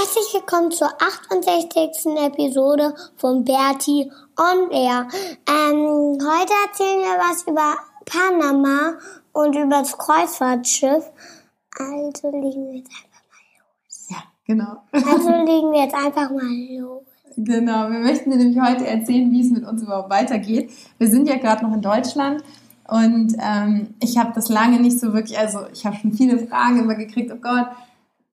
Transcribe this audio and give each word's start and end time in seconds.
Herzlich 0.00 0.32
willkommen 0.32 0.70
zur 0.70 0.88
68. 0.88 2.16
Episode 2.24 2.94
von 3.16 3.44
Bertie 3.44 4.10
on 4.38 4.70
Air. 4.70 5.06
Ähm, 5.46 6.16
heute 6.22 6.54
erzählen 6.66 7.00
wir 7.00 7.18
was 7.18 7.42
über 7.42 7.74
Panama 8.06 8.94
und 9.32 9.54
über 9.54 9.80
das 9.80 9.98
Kreuzfahrtschiff. 9.98 11.04
Also 11.78 12.30
legen 12.30 12.68
wir 12.68 12.76
jetzt 12.78 12.90
einfach 12.90 13.22
mal 13.28 13.44
los. 13.58 14.06
Ja, 14.08 14.16
genau. 14.46 14.82
Also 14.92 15.28
legen 15.44 15.70
wir 15.70 15.82
jetzt 15.82 15.94
einfach 15.94 16.30
mal 16.30 16.78
los. 16.78 17.04
Genau, 17.36 17.90
wir 17.90 17.98
möchten 17.98 18.30
dir 18.30 18.38
nämlich 18.38 18.58
heute 18.58 18.86
erzählen, 18.86 19.30
wie 19.30 19.42
es 19.42 19.50
mit 19.50 19.66
uns 19.66 19.82
überhaupt 19.82 20.08
weitergeht. 20.08 20.70
Wir 20.96 21.10
sind 21.10 21.28
ja 21.28 21.36
gerade 21.36 21.62
noch 21.66 21.74
in 21.74 21.82
Deutschland 21.82 22.42
und 22.88 23.36
ähm, 23.38 23.94
ich 24.00 24.16
habe 24.16 24.32
das 24.34 24.48
lange 24.48 24.80
nicht 24.80 24.98
so 24.98 25.12
wirklich, 25.12 25.38
also 25.38 25.66
ich 25.74 25.84
habe 25.84 25.96
schon 25.96 26.14
viele 26.14 26.38
Fragen 26.38 26.78
immer 26.78 26.94
gekriegt, 26.94 27.30
oh 27.32 27.38
Gott, 27.38 27.66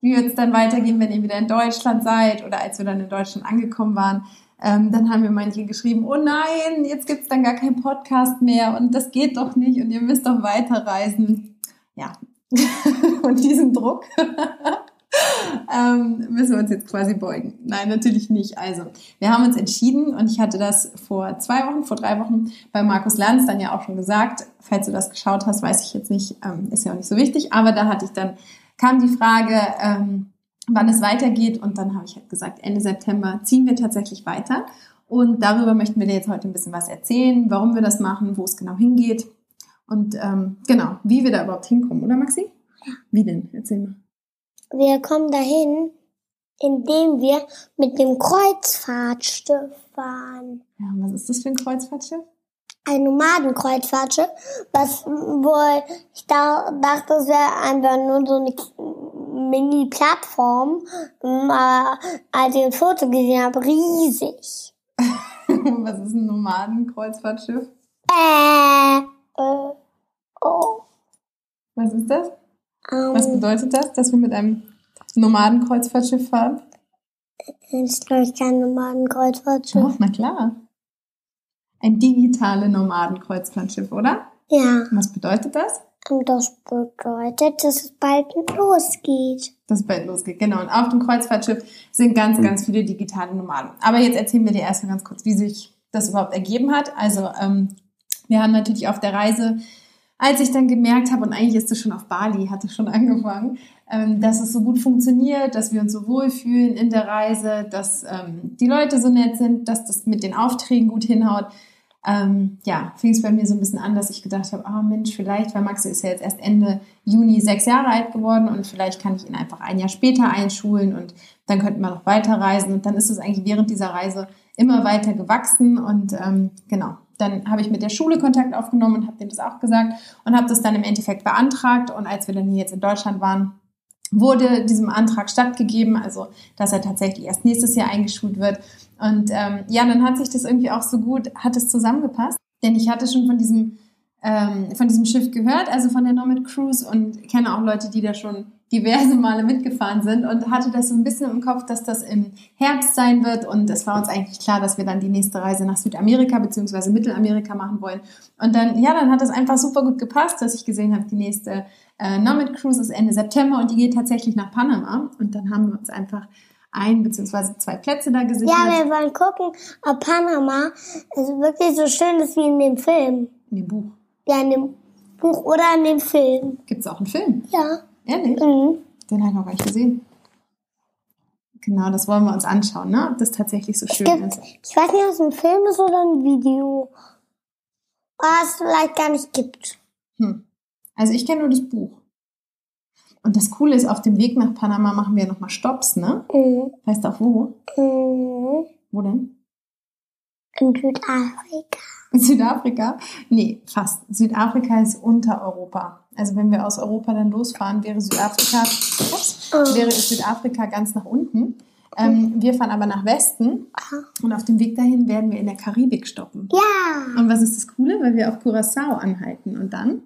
wie 0.02 0.16
wird 0.16 0.28
es 0.28 0.36
dann 0.36 0.54
weitergehen, 0.54 1.00
wenn 1.00 1.12
ihr 1.12 1.24
wieder 1.24 1.38
in 1.38 1.48
Deutschland 1.48 2.04
seid 2.04 2.46
oder 2.46 2.62
als 2.62 2.78
wir 2.78 2.86
dann 2.86 3.00
in 3.00 3.10
Deutschland 3.10 3.48
angekommen 3.48 3.96
waren. 3.96 4.26
Ähm, 4.62 4.92
dann 4.92 5.10
haben 5.12 5.22
mir 5.22 5.30
manche 5.30 5.66
geschrieben, 5.66 6.06
oh 6.06 6.16
nein, 6.16 6.84
jetzt 6.86 7.06
gibt's 7.06 7.28
dann 7.28 7.44
gar 7.44 7.56
keinen 7.56 7.82
Podcast 7.82 8.42
mehr 8.42 8.76
und 8.76 8.94
das 8.94 9.12
geht 9.12 9.38
doch 9.38 9.56
nicht 9.56 9.80
und 9.80 9.92
ihr 9.92 10.02
müsst 10.02 10.26
doch 10.26 10.42
weiterreisen. 10.42 11.60
Ja, 11.96 12.14
und 13.22 13.44
diesen 13.44 13.74
Druck 13.74 14.06
ähm, 15.74 16.28
müssen 16.30 16.54
wir 16.54 16.60
uns 16.60 16.72
jetzt 16.72 16.88
quasi 16.88 17.14
beugen. 17.14 17.54
Nein, 17.66 17.90
natürlich 17.90 18.30
nicht. 18.30 18.58
Also, 18.58 18.84
wir 19.20 19.32
haben 19.32 19.46
uns 19.46 19.58
entschieden 19.58 20.16
und 20.16 20.32
ich 20.32 20.40
hatte 20.40 20.58
das 20.58 20.92
vor 21.08 21.40
zwei 21.40 21.68
Wochen, 21.68 21.84
vor 21.84 21.98
drei 21.98 22.20
Wochen 22.20 22.52
bei 22.72 22.84
Markus 22.84 23.18
Lanz 23.18 23.46
dann 23.46 23.60
ja 23.60 23.76
auch 23.76 23.84
schon 23.84 23.98
gesagt. 23.98 24.46
Falls 24.60 24.86
du 24.88 24.92
das 24.92 25.10
geschaut 25.10 25.46
hast, 25.46 25.62
weiß 25.62 25.84
ich 25.84 25.94
jetzt 25.94 26.10
nicht, 26.10 26.38
ähm, 26.44 26.70
ist 26.72 26.86
ja 26.86 26.94
auch 26.94 26.98
nicht 26.98 27.08
so 27.08 27.16
wichtig, 27.16 27.54
aber 27.54 27.72
da 27.72 27.86
hatte 27.86 28.06
ich 28.06 28.12
dann 28.12 28.38
kam 28.78 29.00
die 29.00 29.16
Frage, 29.16 29.60
ähm, 29.82 30.34
wann 30.68 30.90
es 30.90 31.02
weitergeht. 31.02 31.62
Und 31.62 31.78
dann 31.78 31.96
habe 31.96 32.06
ich 32.06 32.16
halt 32.16 32.30
gesagt, 32.30 32.60
Ende 32.64 32.82
September 32.82 33.42
ziehen 33.44 33.66
wir 33.66 33.76
tatsächlich 33.76 34.26
weiter. 34.26 34.66
Und 35.08 35.42
darüber 35.42 35.74
möchten 35.74 36.00
wir 36.00 36.08
dir 36.08 36.16
jetzt 36.16 36.28
heute 36.28 36.48
ein 36.48 36.54
bisschen 36.54 36.74
was 36.74 36.90
erzählen, 36.90 37.50
warum 37.50 37.76
wir 37.76 37.82
das 37.82 38.00
machen, 38.00 38.38
wo 38.38 38.44
es 38.44 38.58
genau 38.58 38.76
hingeht 38.76 39.26
und 39.88 40.16
ähm, 40.22 40.58
genau, 40.68 40.98
wie 41.04 41.24
wir 41.24 41.32
da 41.32 41.44
überhaupt 41.44 41.66
hinkommen, 41.66 42.04
oder 42.04 42.18
Maxi? 42.18 42.52
Ja. 42.86 42.94
Wie 43.12 43.24
denn? 43.24 43.50
Erzähl 43.54 43.80
mal. 43.80 43.96
Wir 44.72 45.02
kommen 45.02 45.32
dahin, 45.32 45.92
indem 46.60 47.22
wir 47.22 47.48
mit 47.78 47.98
dem 47.98 48.20
Kreuzfahrtschiff 48.20 49.72
fahren. 49.94 50.64
Ja, 50.78 50.88
was 50.98 51.14
ist 51.14 51.30
das 51.30 51.42
für 51.42 51.50
ein 51.50 51.56
Kreuzfahrtschiff? 51.56 52.24
Ein 52.88 53.04
Nomadenkreuzfahrtschiff, 53.04 54.30
was 54.72 55.06
wohl, 55.06 55.84
ich 56.14 56.26
da, 56.26 56.72
dachte, 56.82 57.14
es 57.16 57.28
wäre 57.28 57.62
einfach 57.62 57.98
nur 57.98 58.26
so 58.26 58.36
eine 58.36 58.54
Mini-Plattform, 59.50 60.82
aber 61.22 62.00
als 62.32 62.56
ich 62.56 62.64
ein 62.64 62.72
Foto 62.72 63.10
gesehen 63.10 63.44
habe, 63.44 63.64
riesig. 63.64 64.74
was 65.48 66.00
ist 66.00 66.14
ein 66.14 66.26
Nomadenkreuzfahrtschiff? 66.26 67.68
Äh, 68.12 69.00
äh, 69.00 69.72
oh. 70.42 70.82
Was 71.76 71.94
ist 71.94 72.10
das? 72.10 72.32
Um, 72.90 73.14
was 73.14 73.32
bedeutet 73.32 73.74
das, 73.74 73.94
dass 73.94 74.12
wir 74.12 74.18
mit 74.18 74.34
einem 74.34 74.64
Nomadenkreuzfahrtschiff 75.16 76.30
fahren? 76.30 76.62
Das 77.72 77.92
ist, 77.92 78.08
glaube 78.08 78.24
ich, 78.24 78.34
kein 78.34 78.60
Nomadenkreuzfahrtschiff. 78.60 79.82
Doch, 79.82 79.96
na 80.00 80.10
klar. 80.10 80.56
Ein 81.88 82.00
digitale 82.00 82.68
Nomadenkreuzfahrtschiff, 82.68 83.94
oder? 83.94 84.28
Ja. 84.50 84.84
Was 84.92 85.14
bedeutet 85.14 85.56
das? 85.56 85.80
Das 86.26 86.58
bedeutet, 86.66 87.64
dass 87.64 87.84
es 87.84 87.92
bald 87.92 88.26
losgeht. 88.58 89.54
Dass 89.68 89.80
es 89.80 89.88
bald 89.88 90.06
losgeht, 90.06 90.38
genau. 90.38 90.60
Und 90.60 90.70
auf 90.70 90.90
dem 90.90 91.00
Kreuzfahrtschiff 91.00 91.64
sind 91.92 92.14
ganz, 92.14 92.42
ganz 92.42 92.66
viele 92.66 92.84
digitale 92.84 93.34
Nomaden. 93.34 93.72
Aber 93.82 94.00
jetzt 94.00 94.18
erzählen 94.18 94.44
wir 94.44 94.52
dir 94.52 94.64
erstmal 94.64 94.92
ganz 94.92 95.06
kurz, 95.06 95.24
wie 95.24 95.34
sich 95.34 95.74
das 95.92 96.10
überhaupt 96.10 96.34
ergeben 96.34 96.74
hat. 96.74 96.92
Also 96.98 97.30
ähm, 97.42 97.70
wir 98.28 98.44
haben 98.44 98.52
natürlich 98.52 98.90
auf 98.90 99.00
der 99.00 99.14
Reise, 99.14 99.58
als 100.18 100.42
ich 100.42 100.52
dann 100.52 100.68
gemerkt 100.68 101.14
habe, 101.14 101.24
und 101.24 101.32
eigentlich 101.32 101.56
ist 101.56 101.72
es 101.72 101.80
schon 101.80 101.94
auf 101.94 102.06
Bali, 102.06 102.48
hatte 102.48 102.68
schon 102.68 102.88
angefangen, 102.90 103.60
ähm, 103.90 104.20
dass 104.20 104.42
es 104.42 104.52
so 104.52 104.60
gut 104.60 104.80
funktioniert, 104.80 105.56
dass 105.56 105.72
wir 105.72 105.80
uns 105.80 105.94
so 105.94 106.06
wohlfühlen 106.06 106.76
in 106.76 106.90
der 106.90 107.08
Reise, 107.08 107.66
dass 107.70 108.04
ähm, 108.04 108.58
die 108.60 108.68
Leute 108.68 109.00
so 109.00 109.08
nett 109.08 109.38
sind, 109.38 109.70
dass 109.70 109.86
das 109.86 110.06
mit 110.06 110.22
den 110.22 110.34
Aufträgen 110.34 110.90
gut 110.90 111.06
hinhaut, 111.06 111.48
ähm, 112.08 112.58
ja, 112.66 112.94
fing 112.96 113.12
es 113.12 113.22
bei 113.22 113.32
mir 113.32 113.46
so 113.46 113.54
ein 113.54 113.60
bisschen 113.60 113.80
an, 113.80 113.94
dass 113.94 114.10
ich 114.10 114.24
gedacht 114.24 114.54
habe, 114.54 114.66
ah 114.66 114.80
oh 114.80 114.82
Mensch, 114.84 115.14
vielleicht, 115.14 115.54
weil 115.54 115.62
Maxi 115.62 115.90
ist 115.90 116.04
ja 116.04 116.10
jetzt 116.10 116.24
erst 116.24 116.40
Ende 116.40 116.80
Juni 117.04 117.42
sechs 117.42 117.66
Jahre 117.66 117.88
alt 117.88 118.14
geworden 118.14 118.48
und 118.48 118.66
vielleicht 118.66 119.02
kann 119.02 119.18
ich 119.18 119.28
ihn 119.28 119.36
einfach 119.36 119.60
ein 119.60 119.78
Jahr 119.78 119.90
später 119.90 120.32
einschulen 120.32 120.96
und 120.96 121.14
dann 121.48 121.60
könnten 121.60 121.82
wir 121.82 121.90
noch 121.90 122.06
weiter 122.06 122.40
reisen. 122.40 122.74
Und 122.74 122.86
dann 122.86 122.96
ist 122.96 123.10
es 123.10 123.20
eigentlich 123.20 123.46
während 123.46 123.70
dieser 123.70 123.90
Reise 123.90 124.28
immer 124.56 124.86
weiter 124.86 125.14
gewachsen 125.14 125.78
und 125.78 126.14
ähm, 126.14 126.52
genau. 126.70 126.98
Dann 127.18 127.50
habe 127.50 127.62
ich 127.62 127.72
mit 127.72 127.82
der 127.82 127.90
Schule 127.90 128.20
Kontakt 128.20 128.54
aufgenommen 128.54 128.98
und 128.98 129.08
habe 129.08 129.18
denen 129.18 129.32
das 129.32 129.40
auch 129.40 129.60
gesagt 129.60 129.94
und 130.24 130.36
habe 130.36 130.48
das 130.48 130.62
dann 130.62 130.76
im 130.76 130.84
Endeffekt 130.84 131.24
beantragt. 131.24 131.90
Und 131.90 132.06
als 132.06 132.28
wir 132.28 132.36
dann 132.36 132.48
hier 132.48 132.60
jetzt 132.60 132.74
in 132.74 132.80
Deutschland 132.80 133.20
waren, 133.20 133.54
wurde 134.12 134.66
diesem 134.66 134.90
Antrag 134.90 135.30
stattgegeben, 135.30 135.96
also 135.96 136.28
dass 136.56 136.74
er 136.74 136.82
tatsächlich 136.82 137.26
erst 137.26 137.46
nächstes 137.46 137.76
Jahr 137.76 137.90
eingeschult 137.90 138.40
wird. 138.40 138.60
Und 139.00 139.30
ähm, 139.32 139.66
ja, 139.68 139.86
dann 139.86 140.04
hat 140.04 140.18
sich 140.18 140.30
das 140.30 140.44
irgendwie 140.44 140.72
auch 140.72 140.82
so 140.82 141.00
gut, 141.00 141.32
hat 141.36 141.56
es 141.56 141.70
zusammengepasst. 141.70 142.38
Denn 142.64 142.76
ich 142.76 142.90
hatte 142.90 143.08
schon 143.08 143.28
von 143.28 143.38
diesem, 143.38 143.78
ähm, 144.28 144.76
von 144.76 144.90
diesem 144.90 145.06
Schiff 145.06 145.32
gehört, 145.32 145.70
also 145.72 145.90
von 145.90 146.04
der 146.04 146.12
Nomad 146.12 146.44
Cruise 146.44 146.86
und 146.86 147.30
kenne 147.30 147.56
auch 147.56 147.62
Leute, 147.62 147.90
die 147.90 148.02
da 148.02 148.14
schon 148.14 148.48
diverse 148.74 149.16
Male 149.16 149.44
mitgefahren 149.44 150.02
sind 150.02 150.26
und 150.26 150.52
hatte 150.52 150.70
das 150.70 150.90
so 150.90 150.96
ein 150.96 151.06
bisschen 151.06 151.32
im 151.32 151.40
Kopf, 151.40 151.66
dass 151.66 151.86
das 151.86 152.04
im 152.04 152.34
Herbst 152.56 152.94
sein 152.94 153.24
wird. 153.24 153.48
Und 153.48 153.70
es 153.70 153.88
war 153.88 153.98
uns 153.98 154.10
eigentlich 154.10 154.40
klar, 154.40 154.60
dass 154.60 154.78
wir 154.78 154.84
dann 154.84 155.00
die 155.00 155.08
nächste 155.08 155.42
Reise 155.42 155.66
nach 155.66 155.78
Südamerika 155.78 156.40
beziehungsweise 156.40 156.92
Mittelamerika 156.92 157.56
machen 157.56 157.80
wollen. 157.80 158.02
Und 158.38 158.54
dann, 158.54 158.78
ja, 158.84 158.94
dann 158.94 159.10
hat 159.10 159.22
es 159.22 159.30
einfach 159.30 159.58
super 159.58 159.84
gut 159.84 159.98
gepasst, 159.98 160.42
dass 160.42 160.54
ich 160.54 160.66
gesehen 160.66 160.94
habe, 160.94 161.06
die 161.06 161.16
nächste 161.16 161.66
äh, 161.98 162.20
Nomad 162.20 162.54
Cruise 162.58 162.82
ist 162.82 162.90
Ende 162.90 163.14
September 163.14 163.60
und 163.60 163.72
die 163.72 163.78
geht 163.78 163.94
tatsächlich 163.94 164.36
nach 164.36 164.52
Panama. 164.52 165.10
Und 165.20 165.36
dann 165.36 165.50
haben 165.50 165.68
wir 165.68 165.80
uns 165.80 165.90
einfach 165.90 166.28
ein 166.74 167.02
beziehungsweise 167.02 167.58
zwei 167.60 167.78
Plätze 167.78 168.12
da 168.12 168.24
gesichert. 168.24 168.54
Ja, 168.54 168.84
wir 168.84 168.92
wollen 168.92 169.14
gucken, 169.14 169.58
ob 169.84 170.02
Panama 170.02 170.72
also 171.16 171.40
wirklich 171.40 171.78
so 171.78 171.88
schön 171.88 172.20
ist 172.20 172.36
wie 172.36 172.46
in 172.46 172.60
dem 172.60 172.78
Film. 172.78 173.30
In 173.50 173.56
dem 173.56 173.68
Buch. 173.70 173.97
Ja, 174.28 174.42
in 174.42 174.50
dem 174.50 174.74
Buch 175.18 175.44
oder 175.44 175.64
in 175.76 175.84
dem 175.84 176.00
Film. 176.00 176.60
Gibt 176.66 176.82
es 176.82 176.88
auch 176.88 176.98
einen 176.98 177.08
Film? 177.08 177.44
Ja. 177.50 177.80
Ehrlich? 178.06 178.40
Mhm. 178.40 178.78
Den 179.10 179.22
habe 179.22 179.30
ich 179.30 179.36
noch 179.36 179.46
gar 179.46 179.52
nicht 179.52 179.66
gesehen. 179.66 180.06
Genau, 181.62 181.90
das 181.90 182.08
wollen 182.08 182.24
wir 182.24 182.34
uns 182.34 182.46
anschauen, 182.46 182.92
ne? 182.92 183.10
Ob 183.12 183.18
das 183.18 183.32
tatsächlich 183.32 183.78
so 183.78 183.88
schön 183.88 184.06
gibt, 184.06 184.28
ist. 184.28 184.40
Ich 184.44 184.76
weiß 184.76 184.92
nicht, 184.92 185.04
ob 185.04 185.12
es 185.12 185.20
ein 185.20 185.32
Film 185.32 185.66
ist 185.70 185.80
oder 185.80 186.02
ein 186.02 186.24
Video. 186.24 186.90
Was 188.18 188.52
es 188.52 188.56
vielleicht 188.56 188.96
gar 188.96 189.10
nicht 189.10 189.34
gibt. 189.34 189.78
Hm. 190.18 190.46
Also 190.96 191.14
ich 191.14 191.26
kenne 191.26 191.42
nur 191.42 191.50
das 191.50 191.68
Buch. 191.68 191.92
Und 193.24 193.36
das 193.36 193.52
Coole 193.52 193.76
ist, 193.76 193.86
auf 193.86 194.02
dem 194.02 194.18
Weg 194.18 194.38
nach 194.38 194.54
Panama 194.54 194.94
machen 194.94 195.16
wir 195.16 195.28
nochmal 195.28 195.50
Stops, 195.50 195.98
ne? 195.98 196.24
Mhm. 196.34 196.72
Weißt 196.86 197.04
du 197.04 197.10
auch 197.10 197.20
wo? 197.20 197.54
Mhm. 197.76 198.66
Wo 198.92 199.02
denn? 199.02 199.37
In 200.60 200.74
Südafrika. 200.74 201.80
In 202.12 202.20
Südafrika? 202.20 202.98
Nee, 203.30 203.62
fast. 203.66 204.02
Südafrika 204.10 204.82
ist 204.82 204.96
unter 204.96 205.42
Europa. 205.42 206.00
Also 206.16 206.36
wenn 206.36 206.52
wir 206.52 206.66
aus 206.66 206.80
Europa 206.80 207.14
dann 207.14 207.30
losfahren, 207.32 207.84
wäre 207.84 208.02
Südafrika, 208.02 208.62
ups, 208.64 209.52
Oh. 209.54 209.76
wäre 209.76 209.92
Südafrika 209.92 210.66
ganz 210.66 210.96
nach 210.96 211.06
unten. 211.06 211.56
Ähm, 211.96 212.34
wir 212.38 212.54
fahren 212.54 212.70
aber 212.72 212.86
nach 212.86 213.06
Westen 213.06 213.68
Aha. 213.74 214.04
und 214.22 214.32
auf 214.34 214.46
dem 214.46 214.60
Weg 214.60 214.76
dahin 214.76 215.08
werden 215.08 215.32
wir 215.32 215.40
in 215.40 215.48
der 215.48 215.56
Karibik 215.56 216.08
stoppen. 216.08 216.48
Ja. 216.52 217.20
Und 217.20 217.28
was 217.30 217.42
ist 217.42 217.56
das 217.58 217.68
Coole? 217.76 218.00
Weil 218.02 218.16
wir 218.16 218.30
auf 218.30 218.40
Curacao 218.40 218.94
anhalten 218.96 219.58
und 219.58 219.72
dann 219.74 220.02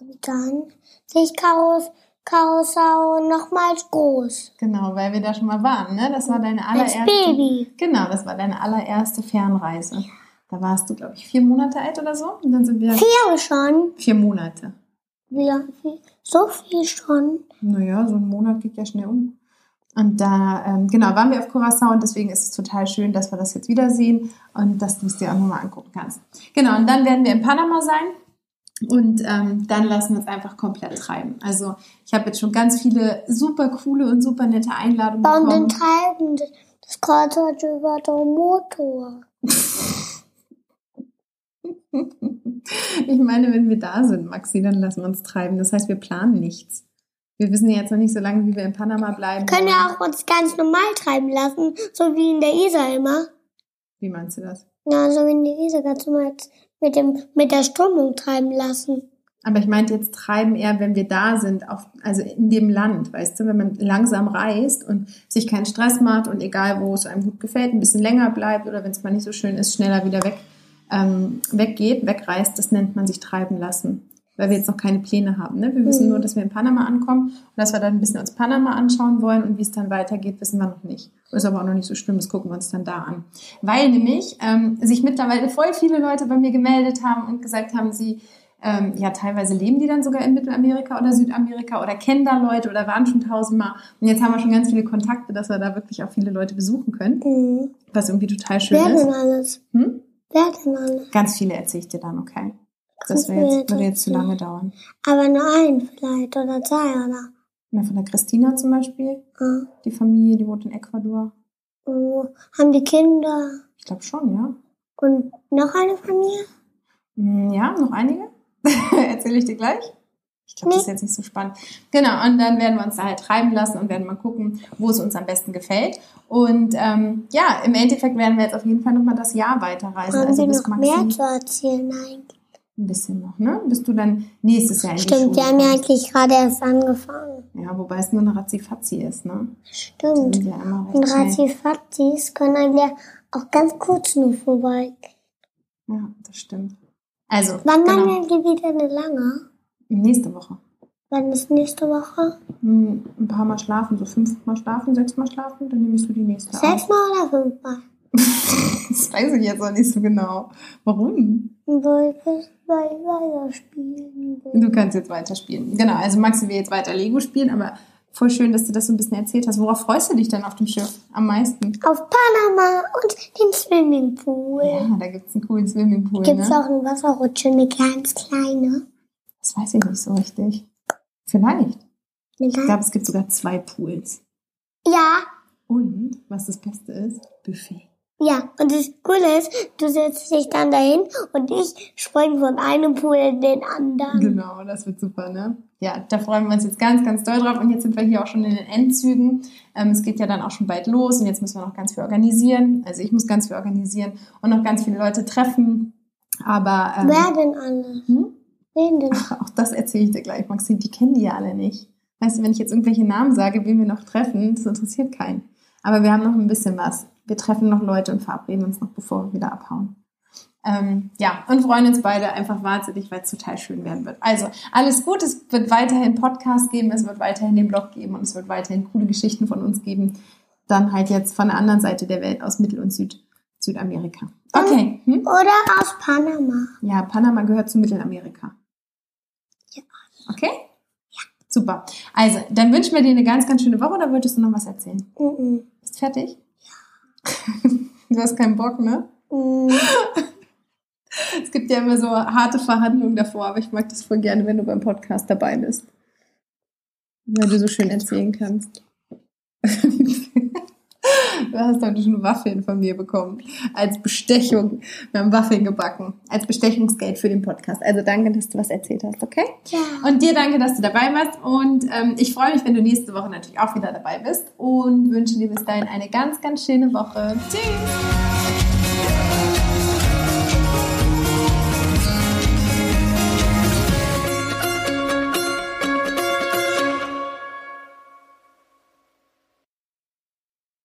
Und 0.00 0.18
dann 0.28 0.64
sehe 1.06 1.22
ich 1.22 1.34
Karos, 1.36 1.90
Karossau 2.24 3.20
nochmals 3.28 3.90
groß. 3.90 4.52
Genau, 4.58 4.94
weil 4.94 5.12
wir 5.12 5.20
da 5.20 5.34
schon 5.34 5.46
mal 5.46 5.62
waren, 5.62 5.94
ne? 5.96 6.10
Das 6.12 6.28
war 6.28 6.38
deine 6.38 6.66
Als 6.66 6.94
allererste. 6.94 7.04
Baby. 7.26 7.70
Genau, 7.76 8.06
das 8.08 8.24
war 8.24 8.34
deine 8.36 8.60
allererste 8.60 9.22
Fernreise. 9.22 10.04
Da 10.48 10.60
warst 10.60 10.88
du, 10.88 10.94
glaube 10.94 11.14
ich, 11.16 11.26
vier 11.26 11.42
Monate 11.42 11.80
alt 11.80 11.98
oder 11.98 12.14
so. 12.14 12.26
Und 12.42 12.52
dann 12.52 12.64
sind 12.64 12.80
wir 12.80 12.92
Vier 12.92 13.38
schon. 13.38 13.92
vier 13.96 14.14
Monate. 14.14 14.72
Wie 15.30 15.44
lange? 15.46 15.68
So 16.22 16.46
viel 16.48 16.84
schon. 16.84 17.40
Naja, 17.60 18.06
so 18.06 18.14
ein 18.16 18.28
Monat 18.28 18.60
geht 18.60 18.76
ja 18.76 18.86
schnell 18.86 19.06
um. 19.06 19.36
Und 19.96 20.20
da, 20.20 20.64
ähm, 20.66 20.88
genau, 20.88 21.14
waren 21.14 21.30
wir 21.30 21.38
auf 21.38 21.48
Curacao 21.48 21.92
und 21.92 22.02
deswegen 22.02 22.30
ist 22.30 22.42
es 22.42 22.50
total 22.50 22.86
schön, 22.86 23.12
dass 23.12 23.30
wir 23.30 23.38
das 23.38 23.54
jetzt 23.54 23.68
wiedersehen 23.68 24.30
und 24.52 24.78
dass 24.82 24.98
du 24.98 25.06
es 25.06 25.18
dir 25.18 25.30
auch 25.30 25.38
nochmal 25.38 25.60
angucken 25.60 25.90
kannst. 25.92 26.20
Genau, 26.52 26.76
und 26.76 26.88
dann 26.88 27.04
werden 27.04 27.24
wir 27.24 27.32
in 27.32 27.42
Panama 27.42 27.80
sein 27.80 28.12
und 28.88 29.22
ähm, 29.24 29.66
dann 29.66 29.84
lassen 29.84 30.14
wir 30.14 30.18
uns 30.20 30.28
einfach 30.28 30.56
komplett 30.56 30.98
treiben. 30.98 31.36
Also 31.42 31.74
ich 32.04 32.12
habe 32.12 32.26
jetzt 32.26 32.40
schon 32.40 32.52
ganz 32.52 32.82
viele 32.82 33.22
super 33.28 33.68
coole 33.68 34.06
und 34.06 34.20
super 34.22 34.46
nette 34.46 34.70
Einladungen 34.70 35.22
den 35.22 35.66
bekommen. 35.66 35.68
Treiben. 35.68 36.36
Das 36.82 37.00
Kreuzfahrt 37.00 37.62
über 37.62 37.98
den 38.04 38.34
Motor. 38.34 39.20
Ich 43.06 43.20
meine, 43.20 43.52
wenn 43.52 43.68
wir 43.68 43.78
da 43.78 44.04
sind, 44.04 44.26
Maxi, 44.26 44.62
dann 44.62 44.74
lassen 44.74 45.02
wir 45.02 45.08
uns 45.08 45.22
treiben. 45.22 45.58
Das 45.58 45.72
heißt, 45.72 45.88
wir 45.88 45.96
planen 45.96 46.40
nichts. 46.40 46.84
Wir 47.36 47.50
wissen 47.50 47.68
ja 47.68 47.80
jetzt 47.80 47.90
noch 47.90 47.98
nicht 47.98 48.14
so 48.14 48.20
lange, 48.20 48.46
wie 48.46 48.56
wir 48.56 48.64
in 48.64 48.72
Panama 48.72 49.10
bleiben. 49.12 49.46
Können 49.46 49.68
ja 49.68 49.90
auch 49.90 50.00
uns 50.04 50.24
ganz 50.24 50.56
normal 50.56 50.94
treiben 50.96 51.30
lassen, 51.30 51.74
so 51.92 52.14
wie 52.14 52.30
in 52.30 52.40
der 52.40 52.54
Isar 52.54 52.94
immer. 52.94 53.26
Wie 53.98 54.08
meinst 54.08 54.38
du 54.38 54.42
das? 54.42 54.66
Ja, 54.90 55.10
so 55.10 55.26
wie 55.26 55.32
in 55.32 55.44
der 55.44 55.58
Isar 55.58 55.82
ganz 55.82 56.06
normal 56.06 56.32
mit, 56.84 56.96
dem, 56.96 57.18
mit 57.34 57.50
der 57.50 57.64
Strömung 57.64 58.14
treiben 58.14 58.52
lassen. 58.52 59.02
Aber 59.42 59.58
ich 59.58 59.66
meinte 59.66 59.94
jetzt 59.94 60.14
treiben 60.14 60.54
eher, 60.56 60.80
wenn 60.80 60.94
wir 60.94 61.06
da 61.06 61.38
sind, 61.38 61.68
auf, 61.68 61.86
also 62.02 62.22
in 62.22 62.48
dem 62.48 62.70
Land, 62.70 63.12
weißt 63.12 63.40
du, 63.40 63.46
wenn 63.46 63.56
man 63.56 63.74
langsam 63.74 64.28
reist 64.28 64.86
und 64.88 65.08
sich 65.28 65.46
keinen 65.46 65.66
Stress 65.66 66.00
macht 66.00 66.28
und 66.28 66.42
egal, 66.42 66.80
wo 66.80 66.94
es 66.94 67.04
einem 67.06 67.24
gut 67.24 67.40
gefällt, 67.40 67.72
ein 67.72 67.80
bisschen 67.80 68.00
länger 68.00 68.30
bleibt 68.30 68.66
oder 68.66 68.84
wenn 68.84 68.90
es 68.90 69.02
mal 69.02 69.12
nicht 69.12 69.24
so 69.24 69.32
schön 69.32 69.56
ist, 69.56 69.74
schneller 69.74 70.04
wieder 70.04 70.22
weg, 70.24 70.36
ähm, 70.90 71.40
weggeht, 71.52 72.06
wegreist, 72.06 72.58
das 72.58 72.72
nennt 72.72 72.96
man 72.96 73.06
sich 73.06 73.20
treiben 73.20 73.58
lassen. 73.58 74.08
Weil 74.36 74.50
wir 74.50 74.56
jetzt 74.56 74.66
noch 74.68 74.76
keine 74.76 74.98
Pläne 74.98 75.38
haben. 75.38 75.60
Ne? 75.60 75.72
Wir 75.74 75.84
wissen 75.86 76.04
Mhm. 76.04 76.10
nur, 76.10 76.18
dass 76.18 76.34
wir 76.36 76.42
in 76.42 76.48
Panama 76.48 76.84
ankommen 76.86 77.28
und 77.28 77.56
dass 77.56 77.72
wir 77.72 77.80
dann 77.80 77.94
ein 77.94 78.00
bisschen 78.00 78.20
uns 78.20 78.32
Panama 78.34 78.72
anschauen 78.72 79.22
wollen 79.22 79.44
und 79.44 79.58
wie 79.58 79.62
es 79.62 79.70
dann 79.70 79.90
weitergeht, 79.90 80.40
wissen 80.40 80.58
wir 80.58 80.66
noch 80.68 80.82
nicht. 80.82 81.10
Ist 81.30 81.44
aber 81.44 81.60
auch 81.60 81.64
noch 81.66 81.74
nicht 81.74 81.86
so 81.88 81.94
schlimm, 81.94 82.16
das 82.16 82.28
gucken 82.28 82.50
wir 82.50 82.54
uns 82.54 82.68
dann 82.70 82.84
da 82.84 82.98
an. 82.98 83.24
Weil 83.62 83.90
nämlich 83.90 84.38
ähm, 84.40 84.78
sich 84.80 85.02
mittlerweile 85.02 85.48
voll 85.48 85.72
viele 85.72 85.98
Leute 85.98 86.26
bei 86.26 86.36
mir 86.36 86.52
gemeldet 86.52 87.02
haben 87.02 87.26
und 87.28 87.42
gesagt 87.42 87.74
haben, 87.74 87.92
sie 87.92 88.20
ähm, 88.62 88.94
ja, 88.96 89.10
teilweise 89.10 89.52
leben 89.54 89.78
die 89.78 89.86
dann 89.86 90.02
sogar 90.02 90.22
in 90.22 90.32
Mittelamerika 90.32 90.98
oder 90.98 91.12
Südamerika 91.12 91.82
oder 91.82 91.96
kennen 91.96 92.24
da 92.24 92.38
Leute 92.38 92.70
oder 92.70 92.86
waren 92.86 93.04
schon 93.06 93.20
tausendmal. 93.20 93.72
Und 94.00 94.08
jetzt 94.08 94.22
haben 94.22 94.32
wir 94.32 94.38
schon 94.38 94.52
ganz 94.52 94.70
viele 94.70 94.84
Kontakte, 94.84 95.32
dass 95.34 95.48
wir 95.50 95.58
da 95.58 95.74
wirklich 95.74 96.02
auch 96.02 96.10
viele 96.10 96.30
Leute 96.30 96.54
besuchen 96.54 96.92
können, 96.92 97.20
Mhm. 97.24 97.74
was 97.92 98.08
irgendwie 98.08 98.26
total 98.28 98.60
schön 98.60 98.78
Wer 98.78 98.94
ist. 98.94 99.02
denn 99.04 99.12
alles? 99.12 99.60
Hm? 99.72 100.00
Wer 100.30 100.46
denn 100.64 100.76
alles? 100.76 101.10
Ganz 101.10 101.36
viele 101.36 101.54
erzähle 101.54 101.80
ich 101.82 101.88
dir 101.88 102.00
dann, 102.00 102.18
okay? 102.18 102.54
Das 103.06 103.28
mir 103.28 103.58
jetzt, 103.58 103.70
würde 103.70 103.84
jetzt 103.84 104.02
zu 104.02 104.10
lange 104.12 104.36
dauern. 104.36 104.72
Aber 105.06 105.28
nur 105.28 105.44
einen 105.44 105.82
vielleicht 105.82 106.34
oder 106.36 106.62
zwei 106.62 107.04
oder? 107.06 107.28
Von 107.82 107.96
der 107.96 108.04
Christina 108.04 108.54
zum 108.56 108.70
Beispiel, 108.70 109.22
Ja. 109.40 109.62
die 109.84 109.90
Familie, 109.90 110.36
die 110.36 110.46
wohnt 110.46 110.64
in 110.64 110.72
Ecuador. 110.72 111.32
Und 111.84 112.28
haben 112.56 112.72
die 112.72 112.84
Kinder 112.84 113.50
Ich 113.78 113.84
glaube 113.84 114.02
schon, 114.02 114.32
ja. 114.34 114.54
und 114.96 115.32
noch 115.50 115.74
eine 115.74 115.96
Familie? 115.96 116.44
Hm, 117.16 117.50
Ja, 117.52 117.72
noch 117.78 117.90
einige. 117.92 118.28
Erzähle 119.08 119.38
ich 119.38 119.44
dir 119.44 119.56
gleich. 119.56 119.82
Ich 120.46 120.54
glaube, 120.56 120.72
das 120.74 120.82
ist 120.82 120.86
Nee. 120.86 120.92
jetzt 120.92 121.02
nicht 121.02 121.14
so 121.14 121.22
spannend. 121.22 121.56
Genau, 121.90 122.24
und 122.24 122.38
dann 122.38 122.58
werden 122.58 122.76
wir 122.78 122.84
uns 122.84 122.96
da 122.96 123.04
halt 123.04 123.18
treiben 123.18 123.52
lassen 123.52 123.78
und 123.78 123.88
werden 123.88 124.06
mal 124.06 124.14
gucken, 124.14 124.60
wo 124.78 124.88
es 124.90 125.00
uns 125.00 125.16
am 125.16 125.26
besten 125.26 125.52
gefällt. 125.52 125.98
Und 126.28 126.74
ähm, 126.78 127.26
ja, 127.32 127.62
im 127.64 127.74
Endeffekt 127.74 128.16
werden 128.16 128.36
wir 128.36 128.44
jetzt 128.44 128.54
auf 128.54 128.64
jeden 128.64 128.80
Fall 128.82 128.92
nochmal 128.92 129.16
das 129.16 129.34
Jahr 129.34 129.60
weiterreisen. 129.60 130.20
Haben 130.20 130.28
also 130.28 130.46
wir 130.46 130.52
noch 130.54 130.76
mehr 130.76 130.96
Maxi 130.98 131.08
zu 131.16 131.22
erzählen 131.22 131.90
eigentlich? 131.92 132.40
Ein 132.76 132.86
bisschen 132.86 133.20
noch, 133.20 133.38
ne? 133.38 133.60
Bis 133.68 133.82
du 133.82 133.92
dann 133.92 134.24
nächstes 134.42 134.82
Jahr 134.82 134.92
in 134.92 134.96
die 134.96 135.02
Stimmt, 135.02 135.22
Schule 135.22 135.36
wir 135.36 135.44
haben 135.46 135.60
ja 135.60 135.72
eigentlich 135.72 136.12
gerade 136.12 136.34
erst 136.34 136.62
angefangen. 136.62 137.44
Ja, 137.54 137.76
wobei 137.78 137.98
es 137.98 138.12
nur 138.12 138.22
eine 138.22 138.34
Ratzi-Fatzi 138.34 138.96
ist, 139.02 139.24
ne? 139.24 139.48
Die 139.70 139.74
Stimmt. 139.74 140.36
ja 140.44 140.86
Und. 140.92 141.04
Razzifazis 141.04 142.34
können 142.34 142.56
eigentlich 142.56 142.90
auch 143.30 143.50
ganz 143.50 143.78
kurz 143.78 144.16
nur 144.16 144.32
vorbei. 144.32 144.92
Ja, 145.86 146.08
das 146.26 146.36
stimmt. 146.36 146.76
Also, 147.28 147.54
Wann 147.64 147.84
genau, 147.84 148.06
machen 148.06 148.28
wir 148.28 148.38
wieder 148.44 148.68
eine 148.68 148.88
lange? 148.88 149.50
nächste 149.88 150.34
Woche. 150.34 150.56
Wann 151.10 151.30
ist 151.32 151.50
nächste 151.50 151.88
Woche? 151.88 152.38
Hm, 152.60 153.04
Ein 153.20 153.28
paar 153.28 153.44
Mal 153.44 153.58
schlafen, 153.58 153.96
so 153.98 154.04
fünfmal 154.04 154.56
schlafen, 154.56 154.94
sechsmal 154.94 155.30
schlafen, 155.30 155.68
dann 155.68 155.80
nehme 155.80 155.94
ich 155.94 156.02
so 156.02 156.12
die 156.12 156.22
nächste. 156.24 156.56
Sechsmal 156.56 156.98
oder 157.12 157.30
fünfmal? 157.30 157.78
Das 158.16 159.12
weiß 159.12 159.32
ich 159.34 159.44
jetzt 159.44 159.60
auch 159.60 159.70
nicht 159.72 159.90
so 159.90 160.00
genau. 160.00 160.50
Warum? 160.84 161.50
Weil 161.66 162.10
ich 162.10 162.48
weiterspielen 162.66 164.40
will. 164.44 164.60
Du 164.60 164.70
kannst 164.70 164.94
jetzt 164.94 165.10
weiterspielen. 165.10 165.76
Genau, 165.76 165.94
also 165.96 166.18
Maxi 166.18 166.48
will 166.48 166.56
jetzt 166.56 166.70
weiter 166.70 166.94
Lego 166.94 167.20
spielen, 167.20 167.50
aber 167.50 167.74
voll 168.12 168.30
schön, 168.30 168.52
dass 168.52 168.66
du 168.66 168.72
das 168.72 168.86
so 168.86 168.92
ein 168.92 168.96
bisschen 168.96 169.16
erzählt 169.16 169.46
hast. 169.48 169.58
Worauf 169.58 169.80
freust 169.80 170.12
du 170.12 170.16
dich 170.16 170.28
denn 170.28 170.44
auf 170.44 170.54
dem 170.54 170.66
Schiff 170.66 171.00
am 171.12 171.26
meisten? 171.26 171.72
Auf 171.84 171.98
Panama 172.08 172.82
und 173.02 173.16
den 173.38 173.52
Swimmingpool. 173.52 174.62
Ja, 174.64 174.96
da 174.98 175.08
gibt's 175.08 175.34
einen 175.34 175.46
coolen 175.46 175.68
Swimmingpool, 175.68 176.22
Gibt 176.22 176.40
es 176.40 176.48
ne? 176.48 176.58
auch 176.58 176.66
eine 176.66 176.84
Wasserrutsche, 176.84 177.48
eine 177.50 177.68
ganz 177.68 178.14
kleine? 178.14 178.86
Das 179.40 179.56
weiß 179.56 179.74
ich 179.74 179.84
nicht 179.84 179.98
so 180.00 180.14
richtig. 180.14 180.64
Vielleicht. 181.26 181.78
Ich 182.38 182.54
glaube, 182.54 182.80
es 182.80 182.90
gibt 182.90 183.06
sogar 183.06 183.28
zwei 183.28 183.58
Pools. 183.58 184.22
Ja, 184.86 185.22
Und, 185.66 186.22
was 186.28 186.46
das 186.46 186.58
Beste 186.58 186.92
ist, 186.92 187.20
Buffet. 187.44 187.88
Ja. 188.26 188.48
Und 188.60 188.72
das 188.72 188.90
Coole 189.02 189.38
ist, 189.38 189.50
du 189.78 189.88
setzt 189.88 190.30
dich 190.30 190.48
dann 190.48 190.70
dahin 190.70 191.00
und 191.32 191.50
ich 191.50 191.92
springe 191.96 192.38
von 192.38 192.58
einem 192.58 192.94
Pool 192.94 193.16
in 193.16 193.40
den 193.40 193.62
anderen. 193.62 194.20
Genau, 194.20 194.64
das 194.64 194.86
wird 194.86 195.00
super, 195.00 195.30
ne? 195.30 195.56
Ja, 195.80 196.04
da 196.08 196.18
freuen 196.18 196.46
wir 196.46 196.54
uns 196.54 196.64
jetzt 196.64 196.78
ganz, 196.78 197.04
ganz 197.04 197.24
doll 197.24 197.38
drauf. 197.40 197.60
Und 197.60 197.70
jetzt 197.70 197.82
sind 197.82 197.96
wir 197.96 198.02
hier 198.04 198.22
auch 198.22 198.26
schon 198.26 198.44
in 198.44 198.56
den 198.56 198.66
Endzügen. 198.66 199.42
Ähm, 199.74 199.90
es 199.90 200.02
geht 200.02 200.18
ja 200.18 200.26
dann 200.26 200.40
auch 200.40 200.50
schon 200.50 200.66
bald 200.66 200.86
los 200.86 201.20
und 201.20 201.26
jetzt 201.26 201.42
müssen 201.42 201.60
wir 201.60 201.66
noch 201.66 201.74
ganz 201.74 201.94
viel 201.94 202.02
organisieren. 202.02 202.82
Also 202.86 203.02
ich 203.02 203.12
muss 203.12 203.26
ganz 203.26 203.48
viel 203.48 203.56
organisieren 203.56 204.14
und 204.40 204.50
noch 204.50 204.62
ganz 204.64 204.84
viele 204.84 204.98
Leute 204.98 205.24
treffen. 205.24 205.92
Aber 206.44 206.94
ähm, 206.98 207.08
Wer 207.08 207.32
denn 207.32 207.54
alle? 207.54 208.02
hm? 208.06 208.26
Wen 208.74 209.00
denn? 209.00 209.12
auch 209.12 209.50
das 209.50 209.72
erzähle 209.72 210.04
ich 210.04 210.10
dir 210.12 210.22
gleich, 210.22 210.48
Maxi. 210.48 210.78
Die 210.78 210.90
kennen 210.90 211.14
die 211.14 211.22
ja 211.22 211.32
alle 211.34 211.54
nicht. 211.54 211.90
Weißt 212.20 212.38
du, 212.38 212.42
wenn 212.42 212.52
ich 212.52 212.58
jetzt 212.58 212.70
irgendwelche 212.72 213.04
Namen 213.04 213.34
sage, 213.34 213.64
wen 213.64 213.78
wir 213.78 213.86
noch 213.86 214.04
treffen, 214.04 214.54
das 214.54 214.64
interessiert 214.66 215.16
keinen. 215.16 215.42
Aber 215.82 216.02
wir 216.02 216.10
haben 216.12 216.24
noch 216.24 216.34
ein 216.34 216.46
bisschen 216.46 216.78
was. 216.78 217.06
Wir 217.24 217.36
treffen 217.36 217.68
noch 217.68 217.82
Leute 217.82 218.12
und 218.12 218.22
verabreden 218.22 218.64
uns 218.64 218.80
noch, 218.80 218.90
bevor 218.90 219.26
wir 219.26 219.32
wieder 219.32 219.52
abhauen. 219.52 219.96
Ähm, 220.66 221.10
ja, 221.18 221.44
und 221.48 221.62
freuen 221.62 221.86
uns 221.86 222.00
beide 222.00 222.32
einfach 222.32 222.62
wahnsinnig, 222.62 223.10
weil 223.10 223.20
es 223.20 223.30
total 223.30 223.58
schön 223.58 223.84
werden 223.84 224.06
wird. 224.06 224.16
Also, 224.20 224.48
alles 224.72 225.04
gut. 225.04 225.22
Es 225.22 225.44
wird 225.50 225.70
weiterhin 225.70 226.14
Podcast 226.14 226.70
geben, 226.70 226.90
es 226.90 227.06
wird 227.06 227.20
weiterhin 227.20 227.54
den 227.54 227.68
Blog 227.68 227.92
geben 227.92 228.14
und 228.14 228.22
es 228.22 228.34
wird 228.34 228.48
weiterhin 228.48 228.90
coole 228.90 229.04
Geschichten 229.04 229.46
von 229.46 229.62
uns 229.62 229.82
geben. 229.82 230.14
Dann 230.66 230.92
halt 230.92 231.10
jetzt 231.10 231.36
von 231.36 231.48
der 231.48 231.58
anderen 231.58 231.80
Seite 231.80 232.06
der 232.06 232.22
Welt, 232.22 232.42
aus 232.42 232.58
Mittel- 232.58 232.80
und 232.80 232.92
Süd 232.92 233.20
Südamerika. 233.58 234.28
Okay. 234.52 235.00
Hm? 235.04 235.20
Oder 235.20 235.80
aus 235.80 235.96
Panama. 235.98 236.66
Ja, 236.82 237.02
Panama 237.02 237.42
gehört 237.42 237.70
zu 237.70 237.78
Mittelamerika. 237.78 238.54
Ja. 239.72 239.82
Okay? 240.30 240.50
Ja. 241.10 241.22
Super. 241.48 241.84
Also, 242.14 242.40
dann 242.50 242.72
wünschen 242.72 242.94
wir 242.94 243.02
dir 243.02 243.10
eine 243.10 243.24
ganz, 243.24 243.46
ganz 243.46 243.62
schöne 243.62 243.80
Woche 243.80 243.94
oder 243.94 244.12
wolltest 244.12 244.36
du 244.36 244.42
noch 244.42 244.52
was 244.52 244.66
erzählen? 244.66 245.12
Mhm. 245.18 245.62
Bist 245.80 245.98
fertig? 245.98 246.38
Du 248.10 248.20
hast 248.20 248.36
keinen 248.36 248.54
Bock, 248.54 248.78
ne? 248.78 249.08
Mhm. 249.30 249.70
Es 251.42 251.52
gibt 251.52 251.70
ja 251.70 251.78
immer 251.78 251.96
so 251.96 252.08
harte 252.08 252.58
Verhandlungen 252.58 253.14
davor, 253.14 253.46
aber 253.46 253.58
ich 253.58 253.70
mag 253.70 253.88
das 253.88 254.02
voll 254.02 254.18
gerne, 254.18 254.46
wenn 254.46 254.56
du 254.56 254.64
beim 254.64 254.80
Podcast 254.80 255.30
dabei 255.30 255.56
bist. 255.56 255.86
Weil 257.26 257.48
du 257.48 257.58
so 257.58 257.68
schön 257.68 257.88
erzählen 257.90 258.32
kannst. 258.32 258.82
Du 261.54 261.60
hast 261.60 261.80
heute 261.82 262.02
schon 262.02 262.20
Waffeln 262.20 262.64
von 262.64 262.80
mir 262.80 262.96
bekommen. 262.96 263.38
Als 263.74 264.02
Bestechung. 264.02 264.80
Wir 265.12 265.20
haben 265.20 265.32
Waffeln 265.32 265.62
gebacken. 265.62 266.14
Als 266.28 266.48
Bestechungsgeld 266.48 267.16
für 267.16 267.28
den 267.28 267.42
Podcast. 267.42 267.80
Also 267.80 268.02
danke, 268.02 268.32
dass 268.32 268.48
du 268.48 268.58
was 268.58 268.70
erzählt 268.70 269.04
hast, 269.04 269.22
okay? 269.22 269.44
Ja. 269.68 269.78
Und 270.04 270.20
dir 270.20 270.34
danke, 270.34 270.58
dass 270.58 270.74
du 270.74 270.82
dabei 270.82 271.14
warst. 271.14 271.38
Und 271.44 271.84
ähm, 271.84 272.16
ich 272.18 272.34
freue 272.34 272.54
mich, 272.54 272.64
wenn 272.64 272.74
du 272.74 272.82
nächste 272.82 273.14
Woche 273.14 273.30
natürlich 273.30 273.60
auch 273.60 273.76
wieder 273.76 273.92
dabei 273.92 274.18
bist. 274.18 274.48
Und 274.56 275.12
wünsche 275.12 275.38
dir 275.38 275.48
bis 275.48 275.64
dahin 275.64 275.84
eine 275.86 276.08
ganz, 276.08 276.40
ganz 276.40 276.66
schöne 276.66 276.92
Woche. 276.92 277.36
Tschüss! 277.48 278.33